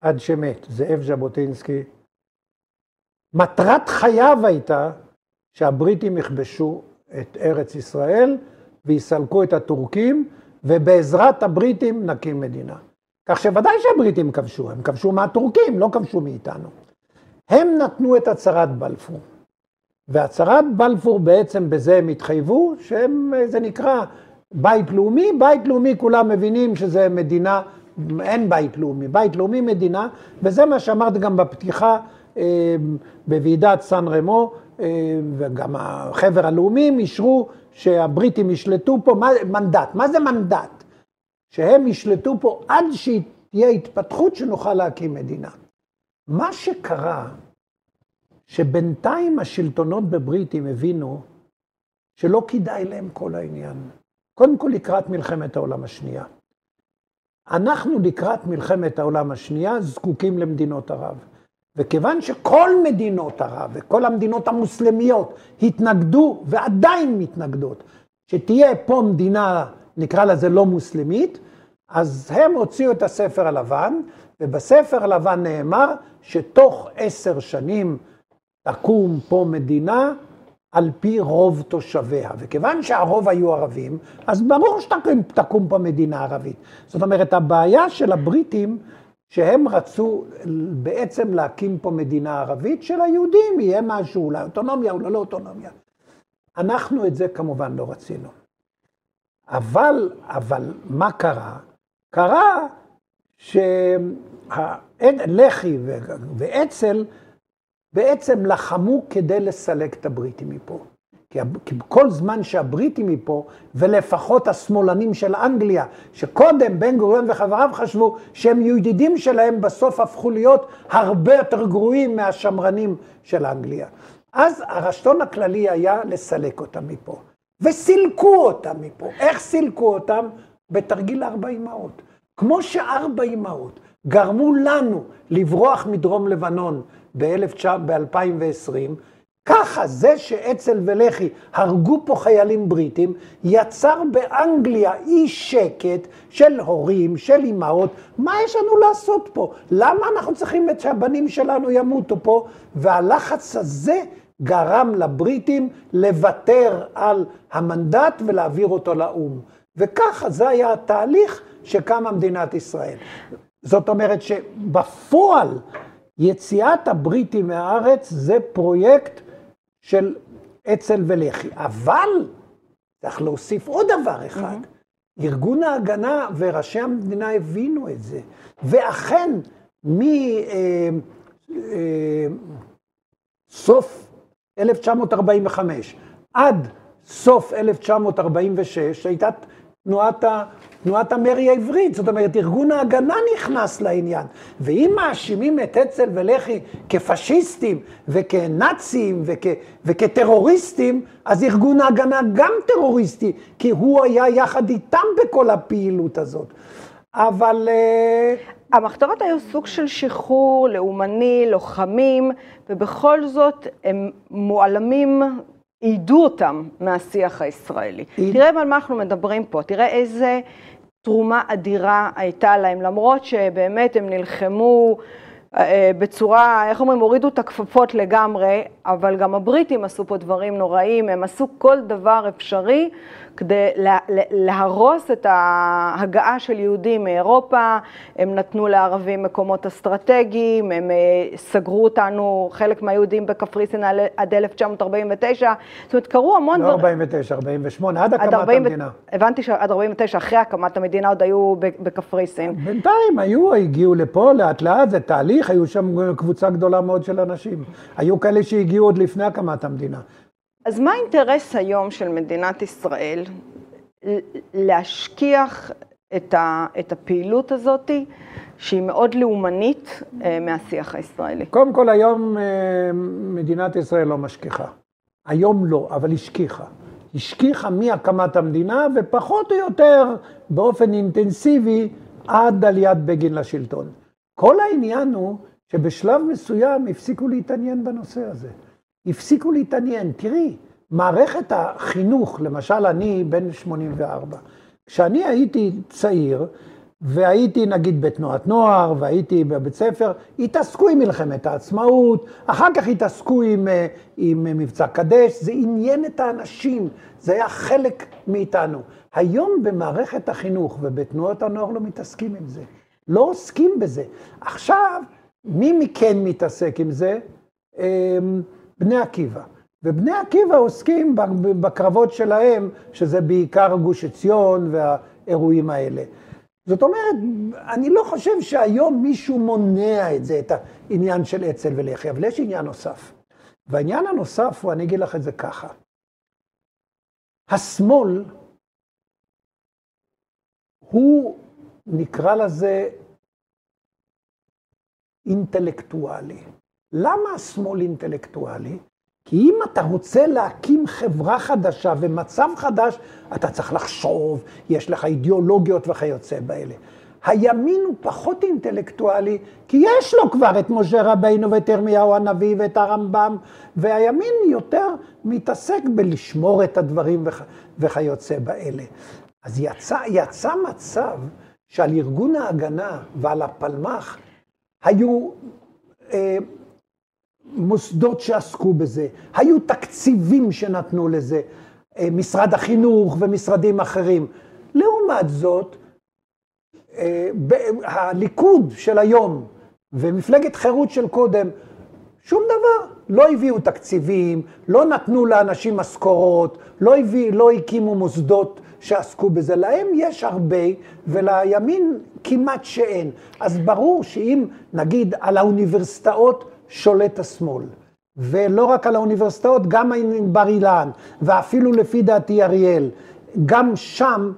עד 0.00 0.18
שמת, 0.18 0.66
זאב 0.68 1.02
ז'בוטינסקי, 1.02 1.82
מטרת 3.34 3.88
חייו 3.88 4.38
הייתה 4.44 4.90
שהבריטים 5.52 6.18
יכבשו 6.18 6.82
את 7.20 7.36
ארץ 7.40 7.74
ישראל 7.74 8.38
ויסלקו 8.84 9.42
את 9.42 9.52
הטורקים, 9.52 10.28
ובעזרת 10.64 11.42
הבריטים 11.42 12.06
נקים 12.06 12.40
מדינה. 12.40 12.76
כך 13.28 13.40
שוודאי 13.40 13.72
שהבריטים 13.78 14.32
כבשו, 14.32 14.70
הם 14.70 14.82
כבשו 14.82 15.12
מהטורקים, 15.12 15.78
לא 15.78 15.88
כבשו 15.92 16.20
מאיתנו. 16.20 16.68
הם 17.48 17.78
נתנו 17.78 18.16
את 18.16 18.28
הצהרת 18.28 18.78
בלפור. 18.78 19.20
והצהרת 20.08 20.64
בלפור 20.76 21.20
בעצם 21.20 21.70
בזה 21.70 21.96
הם 21.96 22.08
התחייבו, 22.08 22.74
שהם, 22.80 23.32
זה 23.46 23.60
נקרא 23.60 24.04
בית 24.54 24.90
לאומי, 24.90 25.32
בית 25.38 25.68
לאומי 25.68 25.94
כולם 25.98 26.28
מבינים 26.28 26.76
שזה 26.76 27.08
מדינה, 27.08 27.62
אין 28.20 28.48
בית 28.48 28.76
לאומי, 28.78 29.08
בית 29.08 29.36
לאומי 29.36 29.60
מדינה, 29.60 30.08
וזה 30.42 30.66
מה 30.66 30.80
שאמרת 30.80 31.18
גם 31.18 31.36
בפתיחה 31.36 31.98
אה, 32.36 32.76
בוועידת 33.26 33.80
סן 33.80 34.08
רמו, 34.08 34.52
אה, 34.80 35.20
וגם 35.38 35.76
החבר 35.78 36.46
הלאומים 36.46 36.98
אישרו 36.98 37.48
שהבריטים 37.72 38.50
ישלטו 38.50 38.98
פה, 39.04 39.14
מה, 39.14 39.30
מנדט, 39.48 39.88
מה 39.94 40.08
זה 40.08 40.18
מנדט? 40.20 40.84
שהם 41.50 41.86
ישלטו 41.86 42.36
פה 42.40 42.60
עד 42.68 42.84
שתהיה 42.92 43.68
התפתחות 43.68 44.36
שנוכל 44.36 44.74
להקים 44.74 45.14
מדינה. 45.14 45.50
מה 46.28 46.52
שקרה 46.52 47.28
שבינתיים 48.46 49.38
השלטונות 49.38 50.04
בבריטים 50.04 50.66
הבינו 50.66 51.22
שלא 52.16 52.44
כדאי 52.48 52.84
להם 52.84 53.08
כל 53.12 53.34
העניין. 53.34 53.90
קודם 54.34 54.58
כל 54.58 54.70
לקראת 54.74 55.08
מלחמת 55.08 55.56
העולם 55.56 55.84
השנייה. 55.84 56.24
אנחנו 57.50 57.98
לקראת 57.98 58.46
מלחמת 58.46 58.98
העולם 58.98 59.30
השנייה 59.30 59.80
זקוקים 59.80 60.38
למדינות 60.38 60.90
ערב. 60.90 61.18
וכיוון 61.76 62.20
שכל 62.20 62.70
מדינות 62.84 63.40
ערב 63.40 63.70
וכל 63.74 64.04
המדינות 64.04 64.48
המוסלמיות 64.48 65.34
התנגדו 65.62 66.42
ועדיין 66.46 67.18
מתנגדות, 67.18 67.84
שתהיה 68.30 68.76
פה 68.76 69.02
מדינה, 69.12 69.66
נקרא 69.96 70.24
לזה 70.24 70.48
לא 70.48 70.66
מוסלמית, 70.66 71.38
אז 71.88 72.30
הם 72.30 72.54
הוציאו 72.54 72.92
את 72.92 73.02
הספר 73.02 73.46
הלבן, 73.46 74.00
ובספר 74.40 75.04
הלבן 75.04 75.42
נאמר 75.42 75.94
שתוך 76.22 76.88
עשר 76.96 77.40
שנים 77.40 77.98
תקום 78.66 79.20
פה 79.28 79.46
מדינה 79.50 80.12
על 80.72 80.90
פי 81.00 81.20
רוב 81.20 81.62
תושביה. 81.62 82.30
וכיוון 82.38 82.82
שהרוב 82.82 83.28
היו 83.28 83.52
ערבים, 83.52 83.98
אז 84.26 84.42
ברור 84.42 84.80
שתקום 84.80 85.68
פה 85.68 85.78
מדינה 85.78 86.24
ערבית. 86.24 86.56
זאת 86.86 87.02
אומרת, 87.02 87.32
הבעיה 87.32 87.90
של 87.90 88.12
הבריטים, 88.12 88.78
שהם 89.28 89.68
רצו 89.68 90.24
בעצם 90.72 91.34
להקים 91.34 91.78
פה 91.78 91.90
מדינה 91.90 92.40
ערבית, 92.40 92.82
שליהודים 92.82 93.60
יהיה 93.60 93.80
משהו, 93.82 94.24
אולי 94.24 94.42
אוטונומיה, 94.42 94.92
אולי 94.92 95.10
לא 95.10 95.18
אוטונומיה. 95.18 95.70
אנחנו 96.56 97.06
את 97.06 97.14
זה 97.14 97.28
כמובן 97.28 97.76
לא 97.76 97.90
רצינו. 97.90 98.28
אבל, 99.48 100.12
אבל 100.22 100.74
מה 100.84 101.12
קרה? 101.12 101.58
קרה 102.10 102.66
שהלח"י 104.98 105.78
ואצ"ל 106.36 107.04
בעצם 107.96 108.46
לחמו 108.46 109.02
כדי 109.10 109.40
לסלק 109.40 109.94
את 109.94 110.06
הבריטים 110.06 110.50
מפה. 110.50 110.78
כי 111.64 111.74
כל 111.88 112.10
זמן 112.10 112.42
שהבריטים 112.42 113.06
מפה, 113.06 113.46
ולפחות 113.74 114.48
השמאלנים 114.48 115.14
של 115.14 115.34
אנגליה, 115.34 115.84
שקודם 116.12 116.78
בן 116.78 116.96
גוריון 116.96 117.30
וחבריו 117.30 117.70
חשבו 117.72 118.16
שהם 118.32 118.60
ידידים 118.60 119.18
שלהם, 119.18 119.60
בסוף 119.60 120.00
הפכו 120.00 120.30
להיות 120.30 120.66
הרבה 120.90 121.34
יותר 121.34 121.66
גרועים 121.66 122.16
מהשמרנים 122.16 122.96
של 123.22 123.46
אנגליה. 123.46 123.86
אז 124.32 124.62
הרשתון 124.66 125.20
הכללי 125.20 125.70
היה 125.70 126.00
לסלק 126.04 126.60
אותם 126.60 126.88
מפה. 126.88 127.20
וסילקו 127.60 128.36
אותם 128.36 128.74
מפה. 128.80 129.08
איך 129.20 129.38
סילקו 129.38 129.94
אותם? 129.94 130.28
בתרגיל 130.70 131.24
ארבע 131.24 131.48
אמהות. 131.48 132.02
כמו 132.36 132.62
שארבע 132.62 133.22
אמהות 133.22 133.80
גרמו 134.06 134.54
לנו 134.54 135.04
לברוח 135.30 135.86
מדרום 135.86 136.28
לבנון 136.28 136.82
ב-2020, 137.16 138.90
ככה 139.46 139.86
זה 139.86 140.18
שאצ"ל 140.18 140.80
ולח"י 140.84 141.28
הרגו 141.52 142.02
פה 142.04 142.16
חיילים 142.16 142.68
בריטים, 142.68 143.14
יצר 143.44 144.02
באנגליה 144.12 144.92
אי 145.06 145.28
שקט 145.28 146.08
של 146.30 146.60
הורים, 146.60 147.16
של 147.16 147.44
אימהות, 147.44 147.90
מה 148.18 148.34
יש 148.44 148.56
לנו 148.56 148.76
לעשות 148.76 149.30
פה? 149.32 149.52
למה 149.70 150.06
אנחנו 150.16 150.34
צריכים 150.34 150.66
שהבנים 150.78 151.28
שלנו 151.28 151.70
ימותו 151.70 152.16
פה? 152.22 152.46
והלחץ 152.74 153.56
הזה 153.56 154.02
גרם 154.42 154.94
לבריטים 154.94 155.68
לוותר 155.92 156.82
על 156.94 157.24
המנדט 157.52 158.22
ולהעביר 158.26 158.66
אותו 158.66 158.94
לאו"ם. 158.94 159.40
וככה 159.76 160.30
זה 160.30 160.48
היה 160.48 160.72
התהליך 160.72 161.42
שקמה 161.64 162.12
מדינת 162.12 162.54
ישראל. 162.54 162.96
זאת 163.62 163.88
אומרת 163.88 164.22
שבפועל 164.22 165.48
יציאת 166.18 166.88
הבריטים 166.88 167.46
מהארץ 167.46 168.10
זה 168.10 168.36
פרויקט 168.52 169.20
של 169.80 170.14
אצ"ל 170.72 171.02
ולח"י. 171.06 171.48
אבל 171.54 172.08
צריך 173.00 173.22
להוסיף 173.22 173.68
עוד 173.68 173.86
דבר 174.00 174.26
אחד. 174.26 174.56
Mm-hmm. 174.62 175.22
ארגון 175.22 175.62
ההגנה 175.62 176.28
וראשי 176.36 176.80
המדינה 176.80 177.32
הבינו 177.32 177.88
את 177.88 178.02
זה. 178.02 178.20
ואכן, 178.62 179.30
מסוף 179.84 180.48
אה, 184.58 184.62
אה, 184.62 184.62
1945 184.62 185.96
עד 186.34 186.68
סוף 187.06 187.52
1946 187.52 189.06
הייתה 189.06 189.28
תנועת 189.84 190.24
ה... 190.24 190.44
תנועת 190.86 191.12
המרי 191.12 191.48
העברית, 191.48 191.94
זאת 191.94 192.08
אומרת, 192.08 192.36
ארגון 192.36 192.72
ההגנה 192.72 193.14
נכנס 193.34 193.80
לעניין. 193.80 194.26
ואם 194.60 194.92
מאשימים 194.96 195.60
את 195.60 195.76
אצ"ל 195.76 196.08
ולח"י 196.14 196.60
כפשיסטים 196.88 197.80
וכנאצים 198.08 199.22
וכ, 199.24 199.46
וכטרוריסטים, 199.84 201.04
אז 201.24 201.44
ארגון 201.44 201.80
ההגנה 201.80 202.20
גם 202.32 202.52
טרוריסטי, 202.66 203.32
כי 203.58 203.70
הוא 203.70 204.04
היה 204.04 204.28
יחד 204.28 204.70
איתם 204.70 205.06
בכל 205.22 205.50
הפעילות 205.50 206.18
הזאת. 206.18 206.52
אבל... 207.14 207.68
אה, 207.70 208.34
המחתרות 208.72 209.22
היו 209.22 209.40
סוג 209.40 209.66
של 209.66 209.86
שחרור 209.86 210.68
לאומני, 210.68 211.46
לוחמים, 211.50 212.30
ובכל 212.70 213.26
זאת 213.26 213.66
הם 213.84 214.10
מועלמים 214.30 215.22
עידו 215.80 216.24
אותם 216.24 216.62
מהשיח 216.80 217.42
הישראלי. 217.42 218.04
עיד... 218.16 218.32
תראה 218.32 218.48
על 218.48 218.68
מה 218.68 218.76
אנחנו 218.76 218.96
מדברים 218.96 219.44
פה, 219.44 219.62
תראה 219.62 219.86
איזה 219.86 220.40
תרומה 221.06 221.42
אדירה 221.48 222.10
הייתה 222.16 222.56
להם, 222.56 222.82
למרות 222.82 223.24
שבאמת 223.24 223.96
הם 223.96 224.10
נלחמו 224.10 224.96
בצורה, 225.98 226.70
איך 226.70 226.80
אומרים, 226.80 227.00
הורידו 227.00 227.28
את 227.28 227.38
הכפפות 227.38 227.94
לגמרי, 227.94 228.64
אבל 228.86 229.16
גם 229.16 229.34
הבריטים 229.34 229.84
עשו 229.84 230.06
פה 230.06 230.16
דברים 230.16 230.58
נוראים, 230.58 231.08
הם 231.08 231.24
עשו 231.24 231.48
כל 231.58 231.80
דבר 231.80 232.24
אפשרי 232.28 232.90
כדי 233.36 233.68
להרוס 234.30 235.10
את 235.10 235.26
ההגעה 235.28 236.38
של 236.38 236.60
יהודים 236.60 237.04
מאירופה, 237.04 237.78
הם 238.16 238.34
נתנו 238.34 238.66
לערבים 238.66 239.22
מקומות 239.22 239.66
אסטרטגיים, 239.66 240.72
הם 240.72 240.90
אה, 240.90 240.96
סגרו 241.36 241.84
אותנו, 241.84 242.48
חלק 242.52 242.82
מהיהודים 242.82 243.26
בקפריסין 243.26 243.84
עד 244.16 244.34
1949, 244.34 245.52
זאת 245.84 245.94
אומרת, 245.94 246.06
קרו 246.06 246.36
המון 246.36 246.60
דברים. 246.60 246.78
לא 246.78 246.88
49, 246.88 247.34
48, 247.34 248.04
עד 248.04 248.14
הקמת 248.14 248.34
40, 248.34 248.62
המדינה. 248.62 248.88
הבנתי 249.12 249.42
שעד 249.42 249.70
49, 249.70 250.18
אחרי 250.18 250.38
הקמת 250.38 250.76
המדינה 250.76 251.08
עוד 251.08 251.22
היו 251.22 251.54
בקפריסין. 251.58 252.54
בינתיים 252.54 253.18
היו, 253.18 253.54
הגיעו 253.54 253.94
לפה 253.94 254.32
לאט 254.32 254.62
לאט, 254.62 254.90
זה 254.90 255.00
תהליך, 255.00 255.45
היו 255.50 255.66
שם 255.66 256.14
קבוצה 256.16 256.50
גדולה 256.50 256.80
מאוד 256.80 257.04
של 257.04 257.20
אנשים. 257.20 257.64
היו 257.96 258.20
כאלה 258.20 258.42
שהגיעו 258.42 258.86
עוד 258.86 258.98
לפני 258.98 259.24
הקמת 259.24 259.64
המדינה. 259.64 260.00
אז 260.64 260.80
מה 260.80 260.92
האינטרס 260.92 261.56
היום 261.56 261.90
של 261.90 262.08
מדינת 262.08 262.62
ישראל 262.62 263.24
להשכיח 264.54 265.70
את, 266.16 266.34
ה, 266.34 266.66
את 266.78 266.92
הפעילות 266.92 267.52
הזאת, 267.52 267.90
שהיא 268.58 268.82
מאוד 268.82 269.14
לאומנית, 269.14 270.02
אה, 270.24 270.40
מהשיח 270.40 270.94
הישראלי? 270.94 271.46
קודם 271.46 271.72
כל, 271.72 271.88
היום 271.88 272.38
אה, 272.38 272.42
מדינת 273.34 273.76
ישראל 273.76 274.08
לא 274.08 274.18
משכיחה. 274.18 274.66
היום 275.26 275.66
לא, 275.66 275.88
אבל 275.90 276.12
השכיחה. 276.12 276.64
השכיחה 277.14 277.70
מהקמת 277.70 278.36
המדינה, 278.36 278.86
ופחות 278.96 279.52
או 279.52 279.56
יותר 279.56 280.04
באופן 280.50 280.94
אינטנסיבי 280.94 281.88
עד 282.28 282.64
עליית 282.64 282.98
בגין 282.98 283.34
לשלטון. 283.34 283.90
כל 284.38 284.60
העניין 284.60 285.14
הוא 285.14 285.36
שבשלב 285.72 286.22
מסוים 286.22 286.86
הפסיקו 286.86 287.28
להתעניין 287.28 287.84
בנושא 287.84 288.20
הזה. 288.24 288.48
הפסיקו 289.06 289.52
להתעניין. 289.52 290.12
תראי, 290.16 290.56
מערכת 290.90 291.52
החינוך, 291.52 292.40
למשל 292.40 292.86
אני 292.86 293.24
בן 293.24 293.52
84, 293.52 294.38
כשאני 294.86 295.24
הייתי 295.24 295.72
צעיר, 295.88 296.46
והייתי 297.00 297.66
נגיד 297.66 298.00
בתנועת 298.00 298.46
נוער, 298.46 298.94
והייתי 298.98 299.44
בבית 299.44 299.74
ספר, 299.74 300.12
התעסקו 300.38 300.88
עם 300.88 300.98
מלחמת 300.98 301.46
העצמאות, 301.46 302.26
אחר 302.46 302.68
כך 302.74 302.88
התעסקו 302.88 303.42
עם, 303.42 303.68
אה, 303.68 303.86
עם 304.16 304.44
מבצע 304.44 304.86
קדש, 304.86 305.42
זה 305.42 305.52
עניין 305.52 306.04
את 306.04 306.20
האנשים, 306.20 306.88
זה 307.20 307.32
היה 307.32 307.48
חלק 307.48 308.06
מאיתנו. 308.26 308.78
היום 309.14 309.62
במערכת 309.62 310.28
החינוך 310.28 310.78
ובתנועות 310.80 311.42
הנוער 311.42 311.70
לא 311.70 311.80
מתעסקים 311.80 312.34
עם 312.34 312.48
זה, 312.48 312.62
לא 313.08 313.20
עוסקים 313.20 313.78
בזה. 313.80 314.04
עכשיו, 314.40 315.02
מי 315.44 315.72
מכן 315.72 316.18
מתעסק 316.24 316.80
עם 316.80 316.90
זה? 316.90 317.18
אמ, 317.78 318.42
בני 318.78 318.96
עקיבא. 318.96 319.42
ובני 319.82 320.12
עקיבא 320.12 320.56
עוסקים 320.56 321.14
בקרבות 321.60 322.12
שלהם, 322.12 322.70
שזה 322.92 323.20
בעיקר 323.20 323.76
גוש 323.82 324.04
עציון 324.04 324.74
והאירועים 324.74 325.70
האלה. 325.70 326.04
זאת 326.68 326.82
אומרת, 326.82 327.14
אני 327.74 327.90
לא 327.90 328.04
חושב 328.04 328.40
שהיום 328.40 329.02
מישהו 329.02 329.38
מונע 329.38 330.16
את 330.16 330.24
זה, 330.24 330.38
את 330.38 330.52
העניין 330.90 331.24
של 331.24 331.44
אצ"ל 331.44 331.72
ולח"י, 331.76 332.10
אבל 332.10 332.24
יש 332.24 332.40
עניין 332.40 332.64
נוסף. 332.64 333.12
והעניין 333.66 334.06
הנוסף 334.06 334.64
הוא, 334.64 334.72
אני 334.72 334.84
אגיד 334.84 335.00
לך 335.00 335.16
את 335.16 335.22
זה 335.22 335.32
ככה, 335.32 335.68
השמאל 337.50 338.24
הוא, 340.78 341.38
נקרא 341.86 342.34
לזה, 342.34 342.88
אינטלקטואלי. 345.26 346.38
למה 346.92 347.30
השמאל 347.34 347.80
אינטלקטואלי? 347.80 348.78
כי 349.24 349.36
אם 349.36 349.54
אתה 349.64 349.82
רוצה 349.82 350.26
להקים 350.26 350.86
חברה 350.86 351.38
חדשה 351.38 351.94
ומצב 352.00 352.48
חדש, 352.56 352.98
אתה 353.34 353.50
צריך 353.50 353.72
לחשוב, 353.72 354.44
יש 354.70 354.90
לך 354.90 355.04
אידיאולוגיות 355.04 355.88
וכיוצא 355.88 356.40
באלה. 356.40 356.74
הימין 357.24 357.80
הוא 357.86 357.94
פחות 358.00 358.44
אינטלקטואלי, 358.44 359.38
כי 359.68 359.76
יש 359.76 360.14
לו 360.14 360.30
כבר 360.30 360.60
את 360.60 360.70
משה 360.70 361.02
רבינו 361.02 361.50
ואת 361.50 361.68
ירמיהו 361.68 362.14
הנביא 362.14 362.56
ואת 362.58 362.76
הרמב"ם, 362.76 363.36
והימין 363.76 364.34
יותר 364.50 364.88
מתעסק 365.24 365.82
בלשמור 365.94 366.64
את 366.64 366.78
הדברים 366.78 367.22
וכ... 367.26 367.42
וכיוצא 367.78 368.38
באלה. 368.38 368.82
אז 369.44 369.60
יצא, 369.60 369.98
יצא 370.06 370.52
מצב 370.68 371.18
שעל 371.68 371.92
ארגון 371.92 372.36
ההגנה 372.36 373.02
ועל 373.20 373.42
הפלמ"ח 373.42 374.18
היו 374.84 375.30
אה, 376.12 376.38
מוסדות 377.44 378.20
שעסקו 378.20 378.72
בזה, 378.74 379.08
היו 379.34 379.60
תקציבים 379.60 380.52
שנתנו 380.52 381.08
לזה, 381.08 381.40
אה, 381.98 382.08
משרד 382.10 382.54
החינוך 382.54 383.16
ומשרדים 383.20 383.80
אחרים. 383.80 384.26
לעומת 384.74 385.28
זאת, 385.28 385.76
אה, 386.96 387.30
הליכוד 387.84 388.72
של 388.76 388.98
היום 388.98 389.46
ומפלגת 389.92 390.56
חירות 390.56 390.90
של 390.90 391.08
קודם, 391.08 391.48
שום 392.22 392.42
דבר. 392.44 392.92
לא 393.08 393.28
הביאו 393.28 393.60
תקציבים, 393.60 394.42
לא 394.68 394.84
נתנו 394.84 395.26
לאנשים 395.26 395.76
משכורות, 395.76 396.58
לא, 396.80 396.94
לא 397.32 397.50
הקימו 397.50 397.94
מוסדות 397.94 398.60
שעסקו 398.86 399.30
בזה. 399.30 399.56
להם 399.56 399.86
יש 399.94 400.24
הרבה, 400.24 400.64
ולימין 401.06 401.98
כמעט 402.24 402.64
שאין. 402.64 403.10
אז 403.40 403.58
ברור 403.58 404.04
שאם, 404.04 404.44
נגיד, 404.72 405.14
על 405.20 405.36
האוניברסיטאות 405.36 406.50
שולט 406.68 407.18
השמאל, 407.18 407.64
ולא 408.16 408.64
רק 408.64 408.86
על 408.86 408.96
האוניברסיטאות, 408.96 409.66
גם 409.66 409.92
בר 410.32 410.48
אילן, 410.48 410.90
ואפילו 411.22 411.72
לפי 411.72 412.02
דעתי 412.02 412.42
אריאל, 412.42 412.90
גם 413.46 413.76
שם 413.76 414.32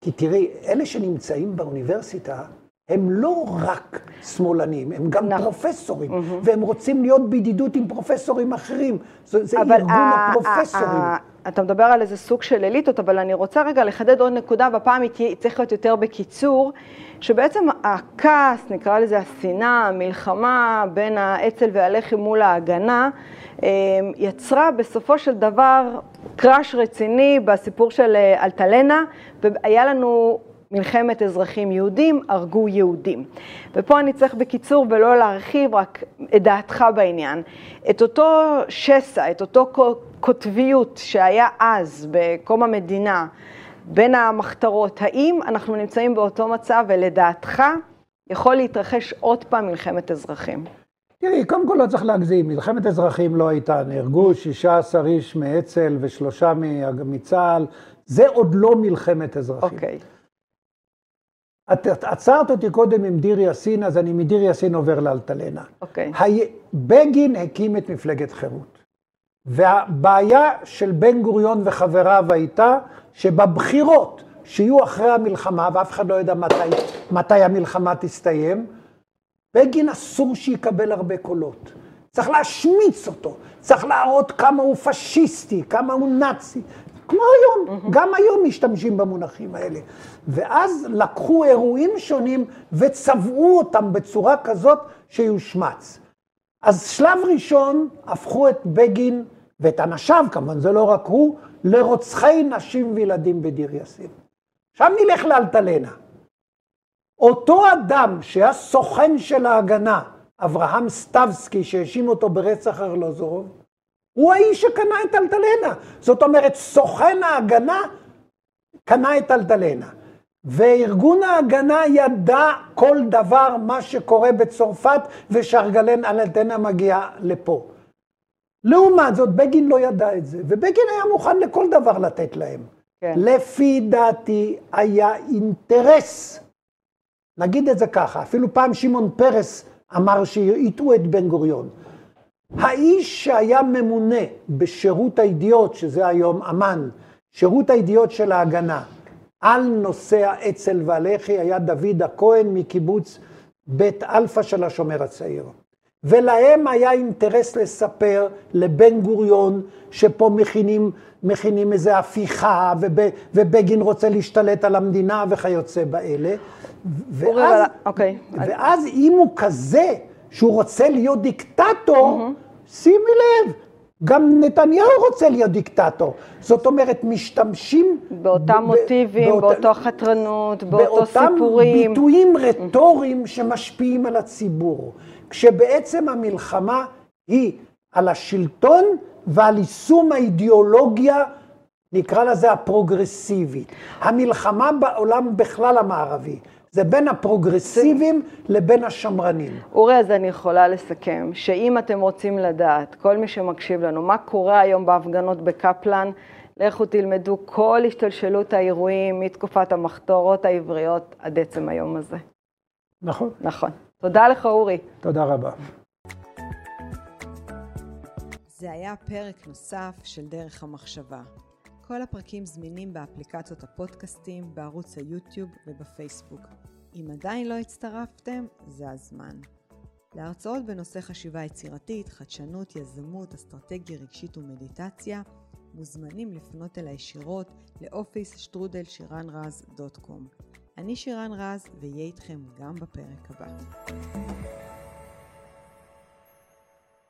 כי 0.00 0.12
תראי, 0.12 0.50
אלה 0.68 0.86
שנמצאים 0.86 1.56
באוניברסיטה, 1.56 2.42
הם 2.88 3.10
לא 3.10 3.46
רק 3.62 4.00
שמאלנים, 4.22 4.92
הם 4.92 5.10
גם 5.10 5.28
נכון. 5.28 5.42
פרופסורים, 5.42 6.10
mm-hmm. 6.10 6.42
והם 6.42 6.60
רוצים 6.60 7.02
להיות 7.02 7.30
בידידות 7.30 7.76
עם 7.76 7.88
פרופסורים 7.88 8.52
אחרים. 8.52 8.98
זה, 9.26 9.44
זה 9.44 9.58
ארגון 9.58 9.90
הפרופסורים. 9.90 11.31
אתה 11.48 11.62
מדבר 11.62 11.84
על 11.84 12.00
איזה 12.00 12.16
סוג 12.16 12.42
של 12.42 12.64
אליטות, 12.64 13.00
אבל 13.00 13.18
אני 13.18 13.34
רוצה 13.34 13.62
רגע 13.62 13.84
לחדד 13.84 14.20
עוד 14.20 14.32
נקודה, 14.32 14.68
והפעם 14.72 15.02
היא 15.02 15.36
צריך 15.36 15.60
להיות 15.60 15.72
יותר 15.72 15.96
בקיצור, 15.96 16.72
שבעצם 17.20 17.66
הכעס, 17.84 18.64
נקרא 18.70 18.98
לזה 18.98 19.18
השנאה, 19.18 19.86
המלחמה 19.88 20.84
בין 20.94 21.18
האצ"ל 21.18 21.68
והלח"י 21.72 22.14
מול 22.14 22.42
ההגנה, 22.42 23.10
אמ, 23.62 23.68
יצרה 24.16 24.70
בסופו 24.70 25.18
של 25.18 25.34
דבר 25.34 26.00
קראש 26.36 26.74
רציני 26.74 27.40
בסיפור 27.40 27.90
של 27.90 28.16
אה, 28.16 28.44
אלטלנה, 28.44 29.04
והיה 29.42 29.86
לנו 29.86 30.38
מלחמת 30.70 31.22
אזרחים 31.22 31.72
יהודים, 31.72 32.20
הרגו 32.28 32.68
יהודים. 32.68 33.24
ופה 33.74 34.00
אני 34.00 34.12
צריך 34.12 34.34
בקיצור 34.34 34.86
ולא 34.90 35.18
להרחיב, 35.18 35.74
רק 35.74 36.04
את 36.36 36.42
דעתך 36.42 36.84
בעניין. 36.94 37.42
את 37.90 38.02
אותו 38.02 38.58
שסע, 38.68 39.30
את 39.30 39.40
אותו 39.40 39.70
קוטביות 40.22 40.96
שהיה 40.96 41.48
אז, 41.58 42.08
בקום 42.10 42.62
המדינה, 42.62 43.26
בין 43.84 44.14
המחתרות, 44.14 45.02
האם 45.02 45.40
אנחנו 45.46 45.76
נמצאים 45.76 46.14
באותו 46.14 46.48
מצב 46.48 46.84
ולדעתך 46.88 47.62
יכול 48.30 48.54
להתרחש 48.54 49.14
עוד 49.20 49.44
פעם 49.44 49.66
מלחמת 49.66 50.10
אזרחים? 50.10 50.64
תראי, 51.18 51.44
קודם 51.44 51.68
כל 51.68 51.76
לא 51.78 51.86
צריך 51.86 52.04
להגזים, 52.04 52.48
מלחמת 52.48 52.86
אזרחים 52.86 53.36
לא 53.36 53.48
הייתה, 53.48 53.82
נהרגו 53.82 54.34
16 54.34 55.06
איש 55.06 55.36
מאצ"ל 55.36 55.96
ושלושה 56.00 56.52
מצה"ל, 57.04 57.66
זה 58.06 58.28
עוד 58.28 58.54
לא 58.54 58.76
מלחמת 58.76 59.36
אזרחים. 59.36 59.78
אוקיי. 59.78 59.98
Okay. 61.70 61.72
את 61.72 62.04
עצרת 62.04 62.50
אותי 62.50 62.70
קודם 62.70 63.04
עם 63.04 63.18
דיר 63.18 63.40
יאסין, 63.40 63.84
אז 63.84 63.98
אני 63.98 64.12
מדיר 64.12 64.42
יאסין 64.42 64.74
עובר 64.74 65.00
לאלטלנה. 65.00 65.64
אוקיי. 65.82 66.12
Okay. 66.14 66.46
בגין 66.74 67.36
הקים 67.36 67.76
את 67.76 67.90
מפלגת 67.90 68.32
חירות. 68.32 68.71
והבעיה 69.46 70.50
של 70.64 70.92
בן 70.92 71.22
גוריון 71.22 71.62
וחבריו 71.64 72.24
הייתה 72.30 72.78
שבבחירות 73.12 74.22
שיהיו 74.44 74.84
אחרי 74.84 75.10
המלחמה, 75.10 75.68
ואף 75.74 75.90
אחד 75.90 76.08
לא 76.08 76.14
יודע 76.14 76.34
מתי, 76.34 76.54
מתי 77.10 77.42
המלחמה 77.42 77.96
תסתיים, 77.96 78.66
בגין 79.56 79.88
אסור 79.88 80.34
שיקבל 80.34 80.92
הרבה 80.92 81.16
קולות. 81.16 81.72
צריך 82.10 82.28
להשמיץ 82.30 83.06
אותו, 83.06 83.36
צריך 83.60 83.84
להראות 83.84 84.32
כמה 84.32 84.62
הוא 84.62 84.74
פשיסטי, 84.74 85.62
כמה 85.68 85.92
הוא 85.92 86.08
נאצי. 86.08 86.62
כמו 87.08 87.20
היום, 87.20 87.68
mm-hmm. 87.68 87.86
גם 87.90 88.14
היום 88.14 88.40
משתמשים 88.44 88.96
במונחים 88.96 89.54
האלה. 89.54 89.80
ואז 90.28 90.86
לקחו 90.88 91.44
אירועים 91.44 91.90
שונים 91.96 92.44
וצבעו 92.72 93.58
אותם 93.58 93.92
בצורה 93.92 94.36
כזאת 94.36 94.78
שיושמץ. 95.08 95.98
אז 96.62 96.90
שלב 96.90 97.18
ראשון 97.32 97.88
הפכו 98.06 98.48
את 98.48 98.66
בגין 98.66 99.24
ואת 99.60 99.80
אנשיו, 99.80 100.24
כמובן 100.32 100.60
זה 100.60 100.72
לא 100.72 100.84
רק 100.84 101.06
הוא, 101.06 101.38
לרוצחי 101.64 102.42
נשים 102.42 102.94
וילדים 102.94 103.42
בדיר 103.42 103.74
יאסין. 103.74 104.10
עכשיו 104.72 104.92
נלך 105.00 105.24
לאלטלנה. 105.24 105.92
אותו 107.18 107.72
אדם 107.72 108.18
שהיה 108.22 108.52
סוכן 108.52 109.18
של 109.18 109.46
ההגנה, 109.46 110.02
אברהם 110.40 110.88
סטבסקי, 110.88 111.64
שהאשים 111.64 112.08
אותו 112.08 112.28
ברצח 112.28 112.80
ארלוזורוב, 112.80 113.48
הוא 114.12 114.32
האיש 114.32 114.60
שקנה 114.60 114.94
את 115.04 115.14
אלטלנה. 115.14 115.74
זאת 116.00 116.22
אומרת, 116.22 116.54
סוכן 116.54 117.22
ההגנה 117.22 117.80
קנה 118.84 119.18
את 119.18 119.30
אלטלנה. 119.30 119.90
וארגון 120.44 121.22
ההגנה 121.22 121.80
ידע 121.86 122.52
כל 122.74 122.98
דבר 123.08 123.56
מה 123.56 123.82
שקורה 123.82 124.32
בצרפת, 124.32 125.00
ושארגלן 125.30 126.04
אלטלנה 126.04 126.58
מגיע 126.58 127.08
לפה. 127.20 127.66
לעומת 128.64 129.16
זאת, 129.16 129.28
בגין 129.28 129.68
לא 129.68 129.80
ידע 129.80 130.16
את 130.16 130.26
זה, 130.26 130.38
ובגין 130.38 130.84
היה 130.92 131.12
מוכן 131.12 131.38
לכל 131.38 131.66
דבר 131.70 131.98
לתת 131.98 132.36
להם. 132.36 132.60
כן. 133.00 133.14
לפי 133.16 133.80
דעתי 133.80 134.56
היה 134.72 135.16
אינטרס, 135.16 136.40
נגיד 137.38 137.68
את 137.68 137.78
זה 137.78 137.86
ככה, 137.86 138.22
אפילו 138.22 138.54
פעם 138.54 138.74
שמעון 138.74 139.10
פרס 139.16 139.64
אמר 139.96 140.24
שהטעו 140.24 140.94
את 140.94 141.06
בן 141.06 141.28
גוריון. 141.28 141.68
האיש 142.58 143.24
שהיה 143.24 143.62
ממונה 143.62 144.20
בשירות 144.48 145.18
הידיעות, 145.18 145.74
שזה 145.74 146.06
היום 146.06 146.42
אמ"ן, 146.42 146.88
שירות 147.32 147.70
הידיעות 147.70 148.10
של 148.10 148.32
ההגנה, 148.32 148.84
על 149.42 149.62
נושא 149.62 150.16
האצ"ל 150.16 150.82
והלח"י 150.84 151.38
היה 151.38 151.58
דוד 151.58 152.02
הכהן 152.02 152.46
מקיבוץ 152.54 153.18
בית 153.66 154.02
אלפא 154.02 154.42
של 154.42 154.64
השומר 154.64 155.02
הצעיר. 155.02 155.44
ולהם 156.04 156.66
היה 156.68 156.92
אינטרס 156.92 157.56
לספר 157.56 158.28
לבן 158.52 159.00
גוריון 159.00 159.62
שפה 159.90 160.30
מכינים, 160.34 160.90
מכינים 161.22 161.72
איזו 161.72 161.90
הפיכה 161.90 162.72
וב, 162.80 162.98
ובגין 163.34 163.82
רוצה 163.82 164.08
להשתלט 164.08 164.64
על 164.64 164.74
המדינה 164.74 165.24
וכיוצא 165.28 165.84
באלה. 165.84 166.34
ואז, 167.10 167.62
אוקיי. 167.86 168.18
ואז 168.32 168.86
אם 168.86 169.12
הוא 169.18 169.32
כזה 169.36 169.94
שהוא 170.30 170.52
רוצה 170.52 170.88
להיות 170.88 171.22
דיקטטור, 171.22 172.20
mm-hmm. 172.20 172.72
שימי 172.72 172.96
לב, 172.96 173.52
גם 174.04 174.40
נתניהו 174.40 174.88
רוצה 175.08 175.28
להיות 175.28 175.50
דיקטטור. 175.50 176.14
זאת 176.40 176.66
אומרת, 176.66 177.04
משתמשים... 177.04 178.00
באותם 178.10 178.62
מוטיבים, 178.66 179.30
באות... 179.30 179.40
באותו 179.40 179.74
חתרנות, 179.74 180.64
באותו 180.64 181.06
סיפורים. 181.06 181.38
באותם 181.38 181.88
ביטויים 181.88 182.36
רטוריים 182.36 183.26
שמשפיעים 183.26 184.06
על 184.06 184.16
הציבור. 184.16 184.92
כשבעצם 185.30 186.08
המלחמה 186.08 186.84
היא 187.28 187.52
על 187.92 188.08
השלטון 188.08 188.84
ועל 189.26 189.58
יישום 189.58 190.12
האידיאולוגיה, 190.12 191.24
נקרא 191.92 192.24
לזה 192.24 192.52
הפרוגרסיבית. 192.52 193.72
המלחמה 194.00 194.70
בעולם 194.80 195.36
בכלל 195.36 195.78
המערבי. 195.78 196.38
זה 196.74 196.84
בין 196.84 197.08
הפרוגרסיביים 197.08 198.22
לבין 198.48 198.84
השמרנים. 198.84 199.60
אורי, 199.72 199.96
אז 199.96 200.10
אני 200.10 200.28
יכולה 200.28 200.68
לסכם, 200.68 201.30
שאם 201.34 201.78
אתם 201.78 202.00
רוצים 202.00 202.38
לדעת, 202.38 202.94
כל 202.94 203.16
מי 203.16 203.28
שמקשיב 203.28 203.80
לנו, 203.80 204.02
מה 204.02 204.18
קורה 204.18 204.60
היום 204.60 204.86
בהפגנות 204.86 205.40
בקפלן, 205.40 206.10
לכו 206.56 206.86
תלמדו 206.86 207.38
כל 207.44 207.82
השתלשלות 207.86 208.52
האירועים 208.52 209.20
מתקופת 209.20 209.72
המחתורות 209.72 210.44
העבריות 210.44 211.14
עד 211.18 211.38
עצם 211.38 211.68
היום 211.68 211.96
הזה. 211.96 212.16
נכון. 213.02 213.30
נכון. 213.40 213.70
תודה 213.98 214.28
לך, 214.28 214.46
אורי. 214.46 214.78
תודה 215.00 215.24
רבה. 215.24 215.50
זה 218.48 218.72
היה 218.72 218.94
פרק 218.96 219.46
נוסף 219.46 219.94
של 220.04 220.26
דרך 220.26 220.62
המחשבה. 220.62 221.20
כל 221.92 222.02
הפרקים 222.02 222.46
זמינים 222.46 222.92
באפליקציות 222.92 223.62
הפודקאסטים, 223.62 224.54
בערוץ 224.54 224.98
היוטיוב 224.98 225.50
ובפייסבוק. 225.66 226.40
אם 226.94 227.10
עדיין 227.12 227.48
לא 227.48 227.54
הצטרפתם, 227.54 228.46
זה 228.66 228.90
הזמן. 228.90 229.40
להרצאות 230.14 230.66
בנושא 230.66 231.00
חשיבה 231.00 231.44
יצירתית, 231.44 232.08
חדשנות, 232.08 232.76
יזמות, 232.76 233.34
אסטרטגיה 233.34 233.98
רגשית 233.98 234.36
ומדיטציה, 234.36 235.22
מוזמנים 235.74 236.32
לפנות 236.32 236.78
אל 236.78 236.88
הישירות 236.88 237.48
לאופיס 237.80 238.36
שטרודל 238.36 238.84
שירן 238.84 239.30
רז 239.30 239.64
דוט 239.76 239.96
קום. 239.96 240.26
אני 240.78 240.96
שירן 240.96 241.32
רז, 241.32 241.66
ואהיה 241.80 242.04
איתכם 242.04 242.42
גם 242.58 242.74
בפרק 242.74 243.30
הבא. 243.30 243.58